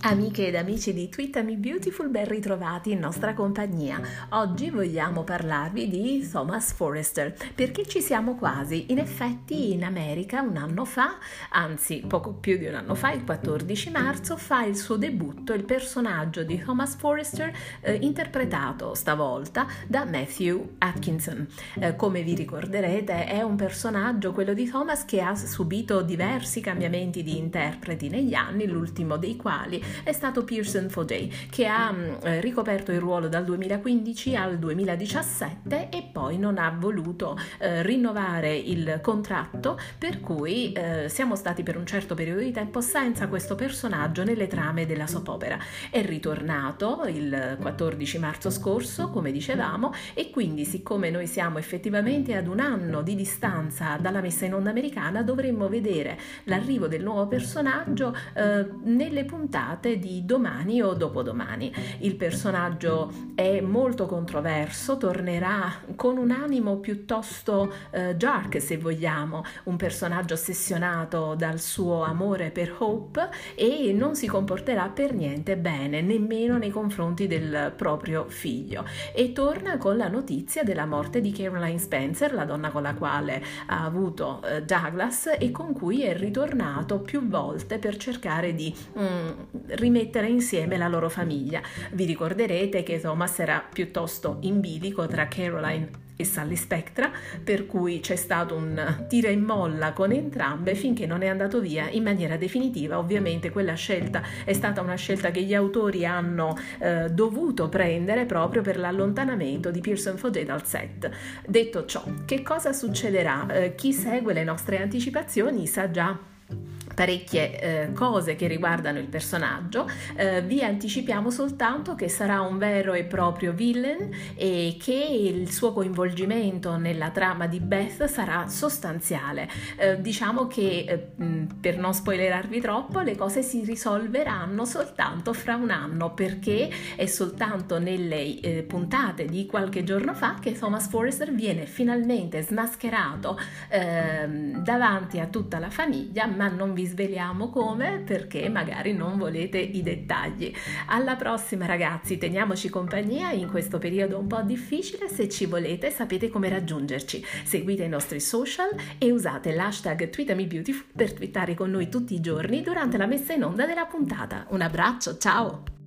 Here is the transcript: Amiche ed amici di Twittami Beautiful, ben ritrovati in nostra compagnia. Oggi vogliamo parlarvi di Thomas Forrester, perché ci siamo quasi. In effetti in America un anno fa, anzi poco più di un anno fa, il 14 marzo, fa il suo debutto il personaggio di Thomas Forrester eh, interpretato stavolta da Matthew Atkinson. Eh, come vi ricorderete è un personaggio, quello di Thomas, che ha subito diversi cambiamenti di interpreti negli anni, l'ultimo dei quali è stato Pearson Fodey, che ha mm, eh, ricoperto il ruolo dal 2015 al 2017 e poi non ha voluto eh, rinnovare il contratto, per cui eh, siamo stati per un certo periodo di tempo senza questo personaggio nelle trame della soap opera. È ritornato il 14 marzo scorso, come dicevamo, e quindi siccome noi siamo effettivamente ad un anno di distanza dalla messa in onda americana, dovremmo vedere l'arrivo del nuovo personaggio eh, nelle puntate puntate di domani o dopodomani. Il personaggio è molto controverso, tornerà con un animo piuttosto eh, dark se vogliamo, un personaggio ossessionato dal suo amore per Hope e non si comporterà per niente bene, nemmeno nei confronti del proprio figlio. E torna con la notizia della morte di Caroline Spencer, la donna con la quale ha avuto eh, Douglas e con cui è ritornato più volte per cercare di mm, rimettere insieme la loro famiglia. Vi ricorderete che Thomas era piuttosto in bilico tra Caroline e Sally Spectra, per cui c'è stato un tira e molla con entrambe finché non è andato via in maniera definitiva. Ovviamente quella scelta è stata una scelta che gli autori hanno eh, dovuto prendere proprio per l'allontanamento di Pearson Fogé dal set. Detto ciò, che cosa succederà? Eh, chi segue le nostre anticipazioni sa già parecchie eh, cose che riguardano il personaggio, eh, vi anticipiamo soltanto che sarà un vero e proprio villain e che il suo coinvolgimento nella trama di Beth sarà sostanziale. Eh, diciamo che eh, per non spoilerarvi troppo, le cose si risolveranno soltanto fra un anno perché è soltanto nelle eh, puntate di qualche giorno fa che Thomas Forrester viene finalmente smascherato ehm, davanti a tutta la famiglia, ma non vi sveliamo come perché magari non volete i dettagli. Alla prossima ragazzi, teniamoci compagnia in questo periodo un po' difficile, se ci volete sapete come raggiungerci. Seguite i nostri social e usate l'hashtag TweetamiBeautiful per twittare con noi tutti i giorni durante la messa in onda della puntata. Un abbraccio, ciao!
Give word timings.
Amiche 0.00 0.46
ed 0.46 0.54
amici 0.54 0.94
di 0.94 1.08
Twittami 1.08 1.56
Beautiful, 1.56 2.08
ben 2.08 2.28
ritrovati 2.28 2.92
in 2.92 3.00
nostra 3.00 3.34
compagnia. 3.34 4.00
Oggi 4.30 4.70
vogliamo 4.70 5.24
parlarvi 5.24 5.88
di 5.88 6.26
Thomas 6.30 6.72
Forrester, 6.72 7.34
perché 7.52 7.84
ci 7.84 8.00
siamo 8.00 8.36
quasi. 8.36 8.92
In 8.92 8.98
effetti 8.98 9.72
in 9.72 9.82
America 9.82 10.40
un 10.40 10.56
anno 10.56 10.84
fa, 10.84 11.18
anzi 11.50 12.04
poco 12.06 12.32
più 12.32 12.58
di 12.58 12.66
un 12.66 12.76
anno 12.76 12.94
fa, 12.94 13.10
il 13.10 13.24
14 13.24 13.90
marzo, 13.90 14.36
fa 14.36 14.64
il 14.64 14.76
suo 14.76 14.96
debutto 14.96 15.52
il 15.52 15.64
personaggio 15.64 16.44
di 16.44 16.62
Thomas 16.62 16.94
Forrester 16.94 17.52
eh, 17.80 17.94
interpretato 17.94 18.94
stavolta 18.94 19.66
da 19.88 20.04
Matthew 20.04 20.76
Atkinson. 20.78 21.44
Eh, 21.74 21.96
come 21.96 22.22
vi 22.22 22.36
ricorderete 22.36 23.26
è 23.26 23.42
un 23.42 23.56
personaggio, 23.56 24.30
quello 24.30 24.54
di 24.54 24.70
Thomas, 24.70 25.04
che 25.04 25.20
ha 25.20 25.34
subito 25.34 26.02
diversi 26.02 26.60
cambiamenti 26.60 27.24
di 27.24 27.36
interpreti 27.36 28.08
negli 28.08 28.34
anni, 28.34 28.64
l'ultimo 28.64 29.16
dei 29.16 29.34
quali 29.34 29.86
è 30.02 30.12
stato 30.12 30.44
Pearson 30.44 30.88
Fodey, 30.88 31.30
che 31.50 31.66
ha 31.66 31.92
mm, 31.92 32.14
eh, 32.22 32.40
ricoperto 32.40 32.92
il 32.92 33.00
ruolo 33.00 33.28
dal 33.28 33.44
2015 33.44 34.36
al 34.36 34.58
2017 34.58 35.88
e 35.90 36.08
poi 36.12 36.38
non 36.38 36.58
ha 36.58 36.74
voluto 36.76 37.38
eh, 37.58 37.82
rinnovare 37.82 38.56
il 38.56 39.00
contratto, 39.02 39.78
per 39.98 40.20
cui 40.20 40.72
eh, 40.72 41.08
siamo 41.08 41.36
stati 41.36 41.62
per 41.62 41.76
un 41.76 41.86
certo 41.86 42.14
periodo 42.14 42.40
di 42.40 42.50
tempo 42.50 42.80
senza 42.80 43.28
questo 43.28 43.54
personaggio 43.54 44.24
nelle 44.24 44.46
trame 44.46 44.86
della 44.86 45.06
soap 45.06 45.28
opera. 45.28 45.58
È 45.90 46.02
ritornato 46.04 47.04
il 47.06 47.56
14 47.60 48.18
marzo 48.18 48.50
scorso, 48.50 49.10
come 49.10 49.30
dicevamo, 49.32 49.92
e 50.14 50.30
quindi 50.30 50.64
siccome 50.64 51.10
noi 51.10 51.26
siamo 51.26 51.58
effettivamente 51.58 52.34
ad 52.34 52.46
un 52.46 52.60
anno 52.60 53.02
di 53.02 53.14
distanza 53.14 53.96
dalla 54.00 54.20
messa 54.20 54.44
in 54.44 54.54
onda 54.54 54.70
americana, 54.70 55.22
dovremmo 55.22 55.68
vedere 55.68 56.18
l'arrivo 56.44 56.88
del 56.88 57.02
nuovo 57.02 57.26
personaggio 57.26 58.14
eh, 58.34 58.66
nelle 58.82 59.24
puntate 59.24 59.77
puntate 59.78 59.98
di 59.98 60.24
domani 60.24 60.82
o 60.82 60.92
dopodomani. 60.94 61.72
Il 62.00 62.16
personaggio 62.16 63.10
è 63.34 63.60
molto 63.60 64.06
controverso, 64.06 64.96
tornerà 64.96 65.72
con 65.94 66.16
un 66.16 66.32
animo 66.32 66.78
piuttosto 66.78 67.72
eh, 67.90 68.14
dark 68.16 68.60
se 68.60 68.76
vogliamo, 68.76 69.44
un 69.64 69.76
personaggio 69.76 70.34
ossessionato 70.34 71.34
dal 71.36 71.60
suo 71.60 72.02
amore 72.02 72.50
per 72.50 72.74
Hope 72.78 73.30
e 73.54 73.92
non 73.92 74.16
si 74.16 74.26
comporterà 74.26 74.88
per 74.88 75.14
niente 75.14 75.56
bene, 75.56 76.00
nemmeno 76.02 76.58
nei 76.58 76.70
confronti 76.70 77.26
del 77.26 77.72
proprio 77.76 78.26
figlio. 78.28 78.84
E 79.14 79.32
torna 79.32 79.78
con 79.78 79.96
la 79.96 80.08
notizia 80.08 80.64
della 80.64 80.86
morte 80.86 81.20
di 81.20 81.32
Caroline 81.32 81.78
Spencer, 81.78 82.34
la 82.34 82.44
donna 82.44 82.70
con 82.70 82.82
la 82.82 82.94
quale 82.94 83.42
ha 83.66 83.84
avuto 83.84 84.42
eh, 84.42 84.62
Douglas 84.62 85.36
e 85.38 85.50
con 85.52 85.72
cui 85.72 86.02
è 86.02 86.16
ritornato 86.16 86.98
più 86.98 87.26
volte 87.28 87.78
per 87.78 87.96
cercare 87.96 88.54
di 88.54 88.74
mm, 88.98 89.67
rimettere 89.70 90.28
insieme 90.28 90.76
la 90.76 90.88
loro 90.88 91.08
famiglia. 91.08 91.60
Vi 91.92 92.04
ricorderete 92.04 92.82
che 92.82 93.00
Thomas 93.00 93.38
era 93.38 93.64
piuttosto 93.70 94.38
in 94.40 94.60
bilico 94.60 95.06
tra 95.06 95.28
Caroline 95.28 96.06
e 96.18 96.24
Sally 96.24 96.56
Spectra, 96.56 97.10
per 97.42 97.64
cui 97.66 98.00
c'è 98.00 98.16
stato 98.16 98.56
un 98.56 99.04
tira 99.08 99.28
e 99.28 99.36
molla 99.36 99.92
con 99.92 100.10
entrambe 100.10 100.74
finché 100.74 101.06
non 101.06 101.22
è 101.22 101.28
andato 101.28 101.60
via 101.60 101.88
in 101.88 102.02
maniera 102.02 102.36
definitiva. 102.36 102.98
Ovviamente 102.98 103.50
quella 103.50 103.74
scelta 103.74 104.22
è 104.44 104.52
stata 104.52 104.80
una 104.80 104.96
scelta 104.96 105.30
che 105.30 105.42
gli 105.42 105.54
autori 105.54 106.04
hanno 106.04 106.58
eh, 106.80 107.08
dovuto 107.10 107.68
prendere 107.68 108.26
proprio 108.26 108.62
per 108.62 108.78
l'allontanamento 108.78 109.70
di 109.70 109.80
Pearson 109.80 110.16
Fogé 110.16 110.44
dal 110.44 110.66
set. 110.66 111.08
Detto 111.46 111.84
ciò, 111.84 112.02
che 112.26 112.42
cosa 112.42 112.72
succederà? 112.72 113.46
Eh, 113.46 113.74
chi 113.76 113.92
segue 113.92 114.32
le 114.32 114.42
nostre 114.42 114.82
anticipazioni 114.82 115.68
sa 115.68 115.88
già 115.88 116.18
parecchie 116.98 117.60
eh, 117.60 117.92
cose 117.92 118.34
che 118.34 118.48
riguardano 118.48 118.98
il 118.98 119.06
personaggio, 119.06 119.88
eh, 120.16 120.42
vi 120.42 120.64
anticipiamo 120.64 121.30
soltanto 121.30 121.94
che 121.94 122.08
sarà 122.08 122.40
un 122.40 122.58
vero 122.58 122.92
e 122.92 123.04
proprio 123.04 123.52
villain 123.52 124.10
e 124.34 124.76
che 124.82 124.94
il 124.94 125.48
suo 125.52 125.72
coinvolgimento 125.72 126.76
nella 126.76 127.10
trama 127.10 127.46
di 127.46 127.60
Beth 127.60 128.06
sarà 128.06 128.48
sostanziale. 128.48 129.48
Eh, 129.76 130.00
diciamo 130.00 130.48
che 130.48 130.86
eh, 130.88 130.98
per 131.60 131.78
non 131.78 131.94
spoilerarvi 131.94 132.60
troppo, 132.60 132.98
le 132.98 133.14
cose 133.14 133.42
si 133.42 133.62
risolveranno 133.62 134.64
soltanto 134.64 135.32
fra 135.32 135.54
un 135.54 135.70
anno 135.70 136.14
perché 136.14 136.68
è 136.96 137.06
soltanto 137.06 137.78
nelle 137.78 138.40
eh, 138.40 138.64
puntate 138.64 139.26
di 139.26 139.46
qualche 139.46 139.84
giorno 139.84 140.14
fa 140.14 140.34
che 140.40 140.50
Thomas 140.50 140.88
Forrester 140.88 141.32
viene 141.32 141.64
finalmente 141.66 142.42
smascherato 142.42 143.38
ehm, 143.68 144.64
davanti 144.64 145.20
a 145.20 145.26
tutta 145.26 145.60
la 145.60 145.70
famiglia, 145.70 146.26
ma 146.26 146.48
non 146.48 146.74
vi 146.74 146.86
sveliamo 146.88 147.50
come 147.50 148.02
perché 148.04 148.48
magari 148.48 148.92
non 148.92 149.18
volete 149.18 149.58
i 149.58 149.82
dettagli. 149.82 150.52
Alla 150.86 151.14
prossima 151.14 151.66
ragazzi, 151.66 152.18
teniamoci 152.18 152.68
compagnia 152.68 153.30
in 153.30 153.48
questo 153.48 153.78
periodo 153.78 154.18
un 154.18 154.26
po' 154.26 154.42
difficile, 154.42 155.08
se 155.08 155.28
ci 155.28 155.46
volete 155.46 155.90
sapete 155.90 156.28
come 156.28 156.48
raggiungerci. 156.48 157.24
Seguite 157.44 157.84
i 157.84 157.88
nostri 157.88 158.20
social 158.20 158.70
e 158.98 159.12
usate 159.12 159.52
l'hashtag 159.52 160.08
TweetamiBeautiful 160.08 160.86
per 160.96 161.12
twittare 161.12 161.54
con 161.54 161.70
noi 161.70 161.88
tutti 161.88 162.14
i 162.14 162.20
giorni 162.20 162.62
durante 162.62 162.96
la 162.96 163.06
messa 163.06 163.32
in 163.32 163.44
onda 163.44 163.66
della 163.66 163.86
puntata. 163.86 164.46
Un 164.50 164.62
abbraccio, 164.62 165.18
ciao! 165.18 165.77